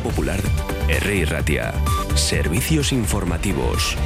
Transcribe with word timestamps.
Popular, 0.00 0.40
R. 0.88 1.24
Ratia. 1.26 1.72
Servicios 2.14 2.92
informativos. 2.92 3.96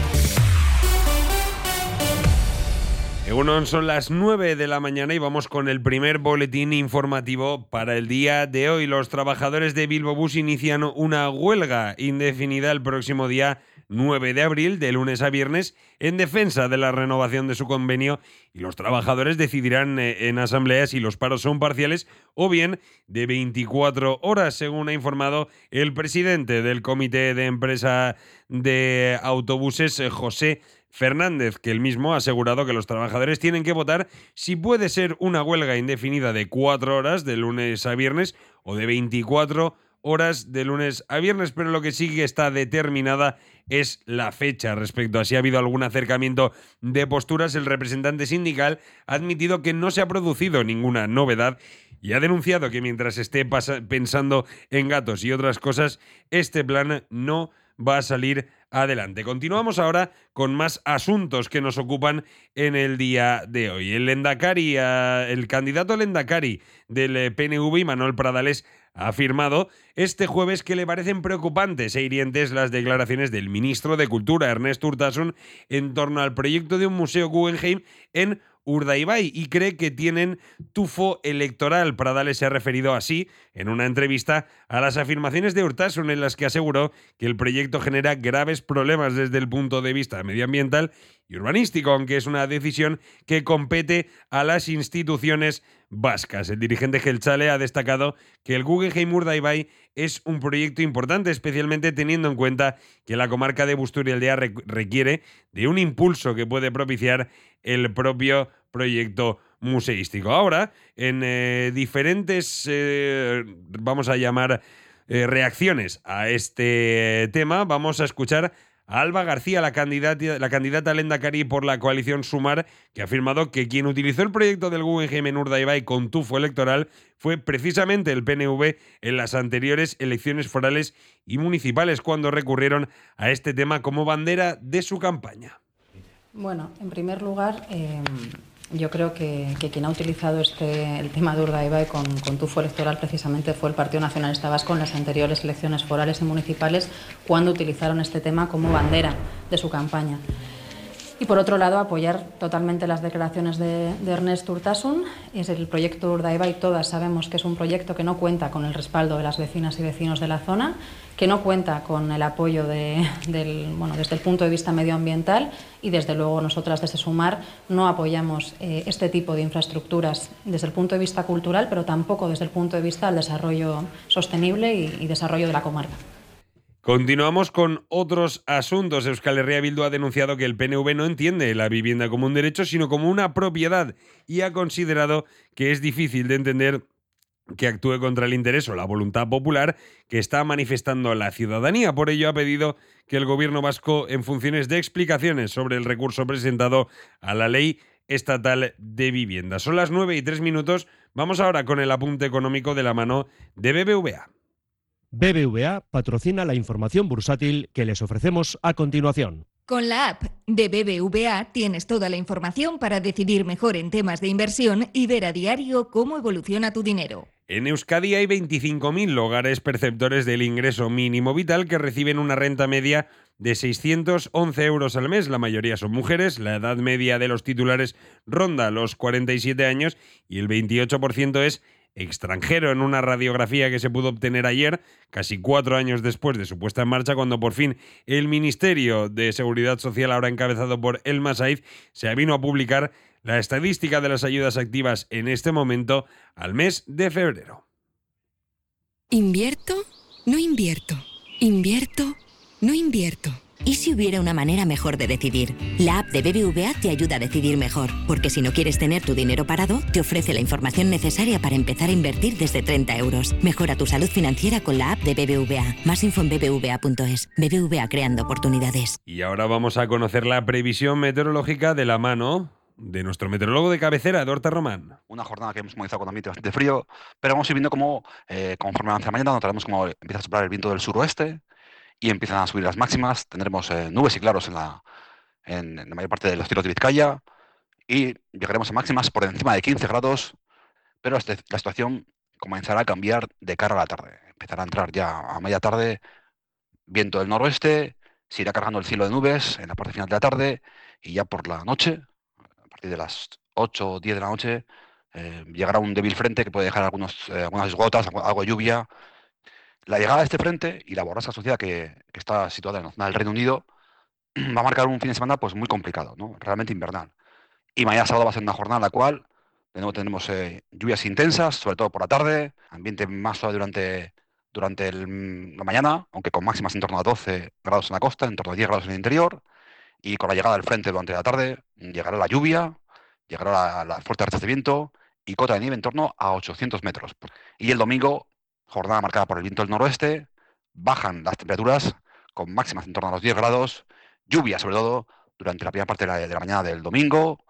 Egunon, 3.27 3.67
son 3.67 3.87
las 3.87 4.11
9 4.11 4.55
de 4.55 4.67
la 4.69 4.79
mañana 4.79 5.13
y 5.13 5.19
vamos 5.19 5.49
con 5.49 5.69
el 5.69 5.83
primer 5.83 6.19
boletín 6.19 6.73
informativo 6.73 7.69
para 7.71 7.97
el 7.97 8.07
día 8.07 8.47
de 8.47 8.71
hoy. 8.71 8.87
Los 8.87 9.09
trabajadores 9.09 9.75
de 9.75 9.89
Bilbo 9.89 10.15
Bus 10.15 10.37
inician 10.37 10.85
una 10.85 11.29
huelga 11.31 11.97
indefinida 11.99 12.71
el 12.71 12.83
próximo 12.83 13.27
día 13.27 13.59
9 13.89 14.35
de 14.35 14.43
abril, 14.43 14.79
de 14.79 14.93
lunes 14.93 15.23
a 15.23 15.31
viernes, 15.31 15.77
en 15.99 16.17
defensa 16.17 16.69
de 16.69 16.77
la 16.77 16.93
renovación 16.93 17.49
de 17.49 17.55
su 17.55 17.67
convenio 17.67 18.21
y 18.53 18.61
los 18.61 18.77
trabajadores 18.77 19.37
decidirán 19.37 19.99
eh, 19.99 20.29
en 20.29 20.39
asamblea 20.39 20.87
si 20.87 21.01
los 21.01 21.17
paros 21.17 21.43
son 21.43 21.59
parciales 21.61 22.07
o 22.35 22.49
bien 22.49 22.81
de 23.07 23.27
24 23.27 24.19
horas, 24.23 24.55
según 24.55 24.89
ha 24.89 24.93
informado 24.93 25.49
el 25.71 25.95
presidente 25.95 26.63
del 26.63 26.83
Comité 26.83 27.35
de 27.35 27.47
Empresa 27.47 28.17
de 28.49 29.19
Autobuses, 29.23 30.01
eh, 30.01 30.11
José 30.11 30.63
Fernández, 30.91 31.59
que 31.59 31.71
él 31.71 31.81
mismo 31.81 32.15
ha 32.15 32.19
asegurado 32.19 32.67
que 32.67 32.73
los 32.73 32.87
trabajadores 32.87 33.39
tienen 33.39 33.65
que 33.65 33.73
votar 33.73 34.09
si 34.35 34.57
puede 34.57 34.89
ser 34.89 35.17
una 35.21 35.43
huelga 35.43 35.77
indefinida 35.77 36.33
de 36.33 36.49
cuatro 36.49 36.97
horas 36.97 37.25
de 37.25 37.37
lunes 37.37 37.85
a 37.87 37.95
viernes 37.95 38.35
o 38.63 38.77
de 38.77 38.87
24 38.87 39.67
horas 39.67 39.86
de 40.07 40.65
lunes 40.65 41.05
a 41.09 41.19
viernes, 41.19 41.51
pero 41.51 41.71
lo 41.71 41.83
que 41.83 41.91
sí 41.91 42.15
que 42.15 42.23
está 42.23 42.53
determinada 42.53 43.39
es 43.69 44.03
la 44.07 44.31
fecha. 44.31 44.77
Respecto 44.77 45.19
a 45.19 45.25
si 45.25 45.35
ha 45.35 45.41
habido 45.41 45.59
algún 45.59 45.83
acercamiento 45.83 46.53
de 46.81 47.09
posturas, 47.09 47.57
el 47.57 47.67
representante 47.67 48.27
sindical 48.27 48.79
ha 49.09 49.15
admitido 49.15 49.63
que 49.63 49.73
no 49.73 49.91
se 49.91 50.01
ha 50.01 50.07
producido 50.07 50.63
ninguna 50.63 51.09
novedad 51.09 51.59
y 52.01 52.13
ha 52.13 52.21
denunciado 52.21 52.71
que 52.71 52.81
mientras 52.81 53.19
esté 53.19 53.45
pensando 53.45 54.47
en 54.71 54.89
gatos 54.89 55.25
y 55.25 55.33
otras 55.33 55.59
cosas, 55.59 55.99
este 56.31 56.63
plan 56.63 57.05
no 57.11 57.51
va 57.77 57.99
a 57.99 58.03
salir 58.03 58.49
adelante. 58.83 59.25
Continuamos 59.25 59.79
ahora 59.79 60.13
con 60.33 60.55
más 60.55 60.83
asuntos 60.85 61.49
que 61.49 61.61
nos 61.61 61.79
ocupan 61.79 62.25
en 62.55 62.77
el 62.77 62.99
día 62.99 63.43
de 63.49 63.71
hoy. 63.71 63.93
El 63.93 64.07
Lendakari, 64.07 64.77
el 64.77 65.47
candidato 65.49 65.97
Lendakari 65.97 66.61
del 66.89 67.17
eh, 67.17 67.31
PNV, 67.31 67.85
Manuel 67.85 68.15
Pradales, 68.15 68.65
ha 68.95 69.09
afirmado 69.09 69.69
este 69.95 70.27
jueves 70.27 70.63
que 70.63 70.77
le 70.77 70.87
parecen 70.87 71.23
preocupantes 71.23 71.97
e 71.97 72.03
hirientes 72.03 72.53
las 72.53 72.71
declaraciones 72.71 73.31
del 73.31 73.49
ministro 73.49 73.97
de 73.97 74.09
Cultura, 74.09 74.51
Ernest 74.51 74.83
Urtasun, 74.83 75.35
en 75.69 75.95
torno 75.95 76.21
al 76.21 76.35
proyecto 76.35 76.79
de 76.79 76.87
un 76.87 76.95
museo 76.95 77.29
Guggenheim 77.29 77.83
en 78.15 78.41
Urdaibai 78.67 79.31
y 79.33 79.47
cree 79.47 79.77
que 79.77 79.91
tienen 79.91 80.39
tufo 80.73 81.21
electoral. 81.23 81.97
Pradales 81.97 82.37
se 82.37 82.45
ha 82.45 82.51
referido 82.51 82.95
así 82.95 83.29
en 83.55 83.69
una 83.69 83.87
entrevista 83.87 84.47
a 84.69 84.81
las 84.81 84.99
afirmaciones 84.99 85.55
de 85.55 85.65
Urtasun 85.65 86.11
en 86.11 86.21
las 86.21 86.37
que 86.37 86.45
aseguró 86.45 86.93
que 87.17 87.27
el 87.27 87.37
proyecto 87.37 87.81
genera 87.81 88.17
graves 88.17 88.61
problemas 88.61 89.15
desde 89.15 89.39
el 89.39 89.49
punto 89.49 89.81
de 89.81 89.93
vista 89.93 90.23
medioambiental 90.23 90.93
y 91.29 91.37
urbanístico, 91.37 91.91
aunque 91.91 92.17
es 92.17 92.27
una 92.27 92.47
decisión 92.47 93.01
que 93.27 93.45
compete 93.45 94.09
a 94.31 94.45
las 94.45 94.69
instituciones 94.69 95.63
vascas. 95.89 96.51
El 96.51 96.59
dirigente 96.59 97.01
Gelchale 97.01 97.51
ha 97.51 97.59
destacado 97.59 98.15
que 98.45 98.55
el 98.55 98.65
Guggenheim 98.65 99.13
Urdaibai 99.13 99.69
es 99.95 100.21
un 100.25 100.41
proyecto 100.41 100.83
importante, 100.83 101.31
especialmente 101.31 101.93
teniendo 101.93 102.29
en 102.29 102.37
cuenta 102.37 102.77
que 103.05 103.17
la 103.17 103.29
comarca 103.29 103.67
de 103.67 103.75
Busturialdea 103.75 104.37
requiere 104.37 105.23
de 105.53 105.69
un 105.69 105.79
impulso 105.79 106.35
que 106.35 106.47
puede 106.47 106.71
propiciar 106.71 107.29
el 107.67 107.93
propio 107.93 108.49
proyecto 108.71 109.39
museístico. 109.61 110.31
Ahora, 110.31 110.73
en 110.97 111.21
eh, 111.23 111.73
diferentes, 111.75 112.67
eh, 112.71 113.45
vamos 113.69 114.09
a 114.09 114.17
llamar, 114.17 114.63
eh, 115.09 115.27
reacciones 115.27 116.01
a 116.05 116.29
este 116.31 117.29
tema, 117.33 117.65
vamos 117.65 118.01
a 118.01 118.05
escuchar 118.05 118.53
Alba 118.89 119.23
García, 119.23 119.61
la 119.61 119.73
candidata, 119.73 120.39
la 120.39 120.49
candidata 120.49 120.95
Lenda 120.95 121.21
Cari 121.21 121.45
por 121.45 121.65
la 121.65 121.79
coalición 121.79 122.25
Sumar, 122.25 122.67
que 122.93 123.03
ha 123.03 123.05
afirmado 123.05 123.53
que 123.53 123.69
quien 123.69 123.87
utilizó 123.87 124.23
el 124.23 124.33
proyecto 124.33 124.69
del 124.69 124.83
Guggenheim 124.83 125.27
en 125.29 125.37
Urdaibai 125.37 125.85
con 125.85 126.11
tufo 126.11 126.39
electoral 126.39 126.89
fue 127.19 127.39
precisamente 127.39 128.11
el 128.11 128.25
PNV 128.25 128.77
en 129.01 129.17
las 129.17 129.35
anteriores 129.35 129.97
elecciones 130.01 130.49
forales 130.49 130.95
y 131.25 131.39
municipales 131.39 132.01
cuando 132.01 132.33
recurrieron 132.33 132.89
a 133.17 133.31
este 133.31 133.55
tema 133.55 133.83
como 133.83 134.05
bandera 134.05 134.57
de 134.61 134.83
su 134.83 134.99
campaña. 134.99 135.61
Bueno, 136.39 136.69
en 136.81 136.91
primer 136.91 137.23
lugar, 137.23 137.67
eh, 137.71 138.03
yo 138.71 138.91
creo 138.91 139.15
que, 139.15 139.57
quien 139.73 139.87
ha 139.87 139.89
utilizado 139.89 140.43
este, 140.43 141.01
el 141.01 141.09
tema 141.09 141.35
de 141.35 141.43
Urdaibai 141.43 141.87
con, 141.87 142.05
con 142.21 142.37
tufo 142.37 142.61
electoral 142.61 142.99
precisamente 142.99 143.55
fue 143.55 143.71
el 143.71 143.75
Partido 143.75 144.03
Nacionalista 144.03 144.51
Vasco 144.51 144.75
en 144.75 144.81
las 144.81 144.95
anteriores 144.95 145.45
elecciones 145.45 145.83
forales 145.83 146.21
y 146.21 146.25
municipales 146.25 146.91
cuando 147.27 147.53
utilizaron 147.53 148.01
este 148.01 148.21
tema 148.21 148.51
como 148.51 148.71
bandera 148.71 149.15
de 149.51 149.57
su 149.57 149.71
campaña. 149.71 150.19
Y 151.19 151.25
por 151.25 151.39
otro 151.39 151.57
lado, 151.57 151.79
apoyar 151.79 152.25
totalmente 152.39 152.87
las 152.87 153.01
declaraciones 153.01 153.57
de, 153.57 153.95
Ernest 154.07 154.47
Urtasun. 154.51 155.05
Es 155.33 155.49
el 155.49 155.67
proyecto 155.67 156.13
Urdaibai, 156.13 156.61
todas 156.61 156.89
sabemos 156.89 157.31
que 157.31 157.39
es 157.39 157.45
un 157.47 157.57
proyecto 157.57 157.95
que 157.95 158.05
no 158.05 158.19
cuenta 158.19 158.51
con 158.51 158.67
el 158.67 158.75
respaldo 158.75 159.17
de 159.17 159.23
las 159.23 159.39
vecinas 159.39 159.79
y 159.79 159.83
vecinos 159.83 160.21
de 160.21 160.29
la 160.29 160.39
zona, 160.39 160.75
que 161.17 161.27
no 161.27 161.43
cuenta 161.43 161.83
con 161.85 162.13
el 162.13 162.21
apoyo 162.21 162.65
del, 162.65 163.75
bueno, 163.79 163.97
desde 163.97 164.17
el 164.17 164.21
punto 164.21 164.45
de 164.45 164.51
vista 164.51 164.73
medioambiental 164.73 165.53
y 165.81 165.89
desde 165.89 166.15
luego 166.15 166.43
nosotras 166.43 166.83
desde 166.83 166.99
Sumar 166.99 167.41
no 167.71 167.89
apoyamos 167.89 168.55
eh, 168.61 168.83
este 168.87 169.09
tipo 169.09 169.35
de 169.35 169.41
infraestructuras 169.41 170.29
desde 170.45 170.67
el 170.67 170.75
punto 170.75 170.97
de 170.97 170.99
vista 170.99 171.23
cultural, 171.23 171.69
pero 171.71 171.87
tampoco 171.87 172.29
desde 172.29 172.45
el 172.45 172.51
punto 172.51 172.77
de 172.77 172.83
vista 172.83 173.07
del 173.07 173.17
desarrollo 173.17 173.85
sostenible 174.09 174.75
y 174.75 175.07
desarrollo 175.07 175.47
de 175.47 175.55
la 175.55 175.63
comarca. 175.63 175.95
Continuamos 176.87 177.51
con 177.51 177.85
otros 177.89 178.45
asuntos. 178.47 179.07
Euskal 179.07 179.39
Herria 179.39 179.61
Bildu 179.61 179.83
ha 179.83 179.91
denunciado 179.91 180.37
que 180.37 180.45
el 180.45 180.57
PNV 180.57 180.95
no 180.95 181.05
entiende 181.05 181.53
la 181.57 181.69
vivienda 181.69 182.09
como 182.09 182.27
un 182.27 182.35
derecho, 182.35 182.65
sino 182.65 182.89
como 182.89 183.11
una 183.11 183.35
propiedad 183.35 183.97
y 184.29 184.43
ha 184.43 184.53
considerado 184.53 185.25
que 185.57 185.73
es 185.73 185.81
difícil 185.81 186.29
de 186.29 186.37
entender 186.37 186.85
que 187.57 187.67
actúe 187.67 187.99
contra 187.99 188.27
el 188.27 188.35
interés 188.35 188.69
o 188.69 188.77
la 188.77 188.85
voluntad 188.85 189.29
popular 189.29 189.75
que 190.09 190.21
está 190.21 190.45
manifestando 190.45 191.13
la 191.17 191.33
ciudadanía. 191.33 191.93
Por 191.93 192.09
ello 192.09 192.29
ha 192.29 192.35
pedido 192.35 192.77
que 193.09 193.17
el 193.17 193.25
gobierno 193.25 193.63
vasco, 193.63 194.07
en 194.09 194.23
funciones 194.23 194.69
de 194.69 194.79
explicaciones 194.79 195.51
sobre 195.51 195.79
el 195.79 195.85
recurso 195.85 196.25
presentado 196.25 196.87
a 197.21 197.35
la 197.35 197.49
ley 197.49 197.81
estatal 198.07 198.77
de 198.79 199.11
vivienda. 199.11 199.59
Son 199.59 199.75
las 199.75 199.91
nueve 199.91 200.17
y 200.17 200.23
tres 200.23 200.41
minutos. 200.41 200.87
Vamos 201.15 201.41
ahora 201.41 201.65
con 201.65 201.81
el 201.81 201.91
apunte 201.91 202.27
económico 202.27 202.77
de 202.77 202.85
la 202.85 202.95
mano 202.95 203.27
de 203.57 203.73
BBVA. 203.73 204.36
BBVA 205.19 205.81
patrocina 205.91 206.45
la 206.45 206.55
información 206.55 207.09
bursátil 207.09 207.71
que 207.73 207.87
les 207.87 208.03
ofrecemos 208.03 208.59
a 208.61 208.75
continuación. 208.75 209.47
Con 209.65 209.89
la 209.89 210.11
app 210.11 210.25
de 210.47 210.69
BBVA 210.69 211.53
tienes 211.53 211.87
toda 211.87 212.11
la 212.11 212.19
información 212.19 212.79
para 212.79 213.01
decidir 213.01 213.47
mejor 213.47 213.79
en 213.79 213.91
temas 213.91 214.21
de 214.21 214.29
inversión 214.29 214.91
y 214.93 215.07
ver 215.07 215.25
a 215.25 215.33
diario 215.33 215.89
cómo 215.89 216.19
evoluciona 216.19 216.75
tu 216.75 216.83
dinero. 216.83 217.29
En 217.49 217.67
Euskadi 217.67 218.15
hay 218.15 218.27
25.000 218.27 219.19
hogares 219.19 219.61
perceptores 219.61 220.27
del 220.27 220.43
ingreso 220.43 220.91
mínimo 220.91 221.33
vital 221.33 221.67
que 221.67 221.79
reciben 221.79 222.19
una 222.19 222.35
renta 222.35 222.67
media 222.67 223.09
de 223.39 223.55
611 223.55 224.65
euros 224.65 224.97
al 224.97 225.09
mes. 225.09 225.29
La 225.29 225.39
mayoría 225.39 225.79
son 225.79 225.93
mujeres, 225.93 226.39
la 226.39 226.57
edad 226.57 226.77
media 226.77 227.19
de 227.19 227.29
los 227.29 227.43
titulares 227.43 227.97
ronda 228.27 228.71
los 228.71 228.97
47 228.97 229.65
años 229.65 229.97
y 230.29 230.41
el 230.41 230.49
28% 230.49 231.41
es 231.43 231.63
extranjero 231.97 232.71
en 232.71 232.81
una 232.81 233.01
radiografía 233.01 233.71
que 233.71 233.81
se 233.81 233.91
pudo 233.91 234.11
obtener 234.11 234.47
ayer, 234.47 234.81
casi 235.11 235.39
cuatro 235.39 235.77
años 235.77 236.03
después 236.03 236.39
de 236.39 236.45
su 236.45 236.59
puesta 236.59 236.83
en 236.83 236.89
marcha, 236.89 237.17
cuando 237.17 237.41
por 237.41 237.55
fin 237.55 237.77
el 238.05 238.29
Ministerio 238.29 239.09
de 239.09 239.33
Seguridad 239.33 239.79
Social, 239.79 240.13
ahora 240.13 240.29
encabezado 240.29 240.81
por 240.81 241.01
El 241.05 241.21
Masaiz, 241.21 241.65
se 241.93 242.15
vino 242.15 242.35
a 242.35 242.41
publicar 242.41 242.93
la 243.23 243.39
estadística 243.39 244.01
de 244.01 244.11
las 244.11 244.23
ayudas 244.23 244.57
activas 244.57 245.09
en 245.11 245.27
este 245.27 245.51
momento 245.51 246.05
al 246.37 246.55
mes 246.55 246.85
de 246.87 247.11
febrero. 247.11 247.67
¿Invierto? 249.11 249.75
No 250.27 250.39
invierto. 250.39 250.95
¿Invierto? 251.41 252.17
No 252.61 252.75
invierto. 252.75 253.31
¿Y 253.65 253.75
si 253.75 253.95
hubiera 253.95 254.21
una 254.21 254.35
manera 254.35 254.65
mejor 254.65 254.97
de 254.97 255.07
decidir? 255.07 255.57
La 255.79 256.01
app 256.01 256.09
de 256.09 256.23
BBVA 256.23 256.73
te 256.81 256.91
ayuda 256.91 257.17
a 257.17 257.19
decidir 257.19 257.57
mejor, 257.57 257.91
porque 258.07 258.31
si 258.31 258.43
no 258.43 258.53
quieres 258.53 258.79
tener 258.79 259.03
tu 259.03 259.15
dinero 259.15 259.47
parado, 259.47 259.81
te 259.93 260.01
ofrece 260.01 260.33
la 260.33 260.41
información 260.41 260.91
necesaria 260.91 261.39
para 261.39 261.57
empezar 261.57 261.89
a 261.89 261.93
invertir 261.93 262.37
desde 262.37 262.63
30 262.63 262.97
euros. 262.97 263.35
Mejora 263.43 263.77
tu 263.77 263.87
salud 263.87 264.09
financiera 264.09 264.61
con 264.61 264.79
la 264.79 264.93
app 264.93 265.01
de 265.01 265.15
BBVA. 265.15 265.77
Más 265.85 266.05
info 266.05 266.21
en 266.21 266.29
bbva.es. 266.29 267.29
BBVA 267.37 267.89
creando 267.89 268.23
oportunidades. 268.23 268.99
Y 269.05 269.23
ahora 269.23 269.47
vamos 269.47 269.77
a 269.77 269.89
conocer 269.89 270.27
la 270.27 270.45
previsión 270.45 270.99
meteorológica 270.99 271.75
de 271.75 271.85
la 271.85 271.99
mano 271.99 272.51
de 272.77 273.03
nuestro 273.03 273.29
meteorólogo 273.29 273.71
de 273.71 273.79
cabecera, 273.79 274.23
Eduardo 274.23 274.51
Román. 274.51 275.01
Una 275.09 275.25
jornada 275.25 275.53
que 275.53 275.61
hemos 275.61 275.75
comenzado 275.75 276.01
con 276.01 276.09
ambiente 276.09 276.29
bastante 276.29 276.53
frío, 276.53 276.87
pero 277.21 277.35
vamos 277.35 277.49
a 277.49 277.53
ir 277.53 277.55
viendo 277.55 277.71
cómo, 277.71 278.05
eh, 278.29 278.57
conforme 278.59 278.91
avanza 278.91 279.07
la 279.07 279.13
mañana, 279.13 279.33
notaremos 279.33 279.65
cómo 279.65 279.87
empieza 279.87 280.19
a 280.19 280.23
soplar 280.23 280.45
el 280.45 280.51
viento 280.51 280.71
del 280.71 280.81
suroeste, 280.81 281.41
y 282.01 282.11
empiezan 282.11 282.39
a 282.39 282.47
subir 282.47 282.65
las 282.65 282.77
máximas. 282.77 283.27
Tendremos 283.29 283.71
eh, 283.71 283.91
nubes 283.91 284.17
y 284.17 284.21
claros 284.21 284.49
en 284.49 284.55
la, 284.55 284.83
en, 285.45 285.77
la 285.77 285.95
mayor 285.95 286.11
parte 286.11 286.29
de 286.29 286.37
los 286.37 286.49
tiros 286.49 286.65
de 286.65 286.69
Vizcaya 286.71 287.23
y 287.89 288.15
llegaremos 288.33 288.71
a 288.71 288.73
máximas 288.73 289.11
por 289.11 289.25
encima 289.25 289.55
de 289.55 289.63
15 289.63 289.87
grados, 289.87 290.35
pero 291.01 291.19
la 291.49 291.59
situación 291.59 292.07
comenzará 292.39 292.81
a 292.81 292.85
cambiar 292.85 293.29
de 293.41 293.57
cara 293.57 293.75
a 293.75 293.79
la 293.79 293.87
tarde. 293.87 294.19
Empezará 294.29 294.63
a 294.63 294.67
entrar 294.67 294.93
ya 294.93 295.21
a 295.21 295.41
media 295.41 295.61
tarde 295.61 296.01
viento 296.87 297.19
del 297.19 297.29
noroeste, 297.29 297.97
se 298.29 298.43
irá 298.43 298.53
cargando 298.53 298.79
el 298.79 298.85
cielo 298.85 299.05
de 299.05 299.11
nubes 299.11 299.59
en 299.59 299.69
la 299.69 299.75
parte 299.75 299.93
final 299.93 300.09
de 300.09 300.17
la 300.17 300.21
tarde 300.21 300.63
y 301.03 301.13
ya 301.15 301.25
por 301.25 301.47
la 301.49 301.65
noche, 301.65 302.01
a 302.39 302.69
partir 302.69 302.91
de 302.91 302.97
las 302.97 303.29
8 303.55 303.91
o 303.93 304.01
10 304.01 304.17
de 304.17 304.21
la 304.21 304.29
noche, 304.29 304.67
eh, 305.15 305.45
llegará 305.53 305.79
un 305.79 305.95
débil 305.95 306.15
frente 306.15 306.45
que 306.45 306.51
puede 306.51 306.67
dejar 306.67 306.85
algunos, 306.85 307.29
eh, 307.31 307.43
algunas 307.45 307.75
gotas, 307.75 308.07
algo 308.09 308.41
de 308.43 308.47
lluvia. 308.47 308.89
La 309.87 309.99
llegada 309.99 310.19
de 310.19 310.25
este 310.25 310.37
frente 310.39 310.83
y 310.87 310.97
la 310.97 311.05
borrasca 311.05 311.31
asociada 311.31 311.57
que, 311.57 311.95
está 312.13 312.51
situada 312.51 312.79
en 312.79 312.87
la 312.87 312.93
zona 312.93 313.05
del 313.07 313.15
Reino 313.15 313.31
Unido 313.31 313.67
va 314.37 314.61
a 314.61 314.65
marcar 314.65 314.89
un 314.89 315.01
fin 315.01 315.11
de 315.11 315.15
semana 315.15 315.37
pues 315.39 315.55
muy 315.55 315.69
complicado, 315.69 316.15
¿no? 316.19 316.37
realmente 316.41 316.73
invernal. 316.73 317.13
Y 317.75 317.87
mañana 317.87 318.07
sábado 318.07 318.25
va 318.25 318.31
a 318.31 318.35
ser 318.35 318.43
una 318.43 318.53
jornada 318.53 318.79
en 318.79 318.83
la 318.83 318.91
cual 318.91 319.27
de 319.75 319.81
nuevo 319.81 319.93
tenemos 319.93 320.29
eh, 320.31 320.65
lluvias 320.73 321.05
intensas, 321.07 321.57
sobre 321.57 321.77
todo 321.77 321.91
por 321.91 322.01
la 322.03 322.09
tarde, 322.09 322.55
ambiente 322.71 323.07
más 323.07 323.39
suave 323.39 323.53
durante, 323.53 324.15
durante 324.53 324.91
la 324.93 325.65
mañana, 325.65 326.09
aunque 326.13 326.31
con 326.31 326.45
máximas 326.45 326.75
en 326.75 326.81
torno 326.81 326.99
a 326.99 327.03
12 327.03 327.53
grados 327.63 327.91
en 327.91 327.95
la 327.95 328.01
costa, 328.01 328.27
en 328.27 328.37
torno 328.37 328.55
a 328.55 328.57
10 328.57 328.69
grados 328.69 328.85
en 328.87 328.91
el 328.93 328.97
interior. 328.97 329.43
Y 330.03 330.17
con 330.17 330.29
la 330.29 330.35
llegada 330.35 330.57
del 330.57 330.65
frente 330.65 330.91
durante 330.91 331.13
la 331.13 331.23
tarde 331.23 331.59
llegará 331.77 332.17
la 332.17 332.27
lluvia, 332.27 332.77
llegará 333.29 333.53
la, 333.53 333.85
la 333.85 334.01
fuerte 334.01 334.25
rachas 334.25 334.41
de 334.41 334.47
viento 334.49 334.93
y 335.27 335.35
cota 335.35 335.55
de 335.55 335.61
nieve 335.61 335.75
en 335.77 335.83
torno 335.83 336.15
a 336.19 336.33
800 336.33 336.83
metros. 336.83 337.13
Y 337.59 337.71
el 337.71 337.79
domingo, 337.79 338.29
jornada 338.67 339.01
marcada 339.01 339.27
por 339.27 339.39
el 339.39 339.43
viento 339.43 339.63
del 339.63 339.71
noroeste, 339.71 340.29
bajan 340.75 341.25
las 341.25 341.37
temperaturas 341.37 341.95
con 342.35 342.53
máximas 342.53 342.87
en 342.87 342.93
torno 342.93 343.09
a 343.09 343.13
los 343.13 343.23
10 343.23 343.35
grados, 343.35 343.87
lluvia 344.27 344.59
sobre 344.59 344.77
todo 344.77 345.07
durante 345.39 345.65
la 345.65 345.71
primera 345.71 345.87
parte 345.87 346.07
de 346.07 346.29
la, 346.29 346.41
mañana 346.41 346.63
del 346.63 346.83
domingo, 346.83 347.45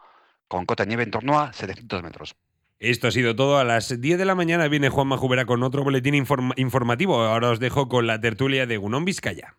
con 0.48 0.64
cota 0.64 0.84
de 0.84 0.88
nieve 0.88 1.02
en 1.02 1.10
torno 1.10 1.40
a 1.40 1.52
700 1.52 2.02
metros. 2.02 2.36
Esto 2.78 3.08
ha 3.08 3.10
sido 3.10 3.34
todo. 3.34 3.58
A 3.58 3.64
las 3.64 4.00
10 4.00 4.18
de 4.18 4.24
la 4.24 4.34
mañana 4.34 4.68
viene 4.68 4.90
Juan 4.90 5.08
Majubera 5.08 5.46
con 5.46 5.62
otro 5.62 5.82
boletín 5.82 6.14
inform 6.14 6.52
informativo. 6.56 7.22
Ahora 7.22 7.50
os 7.50 7.58
dejo 7.58 7.88
con 7.88 8.06
la 8.06 8.20
tertulia 8.20 8.66
de 8.66 8.76
Gunón 8.76 9.04
Vizcaya. 9.04 9.56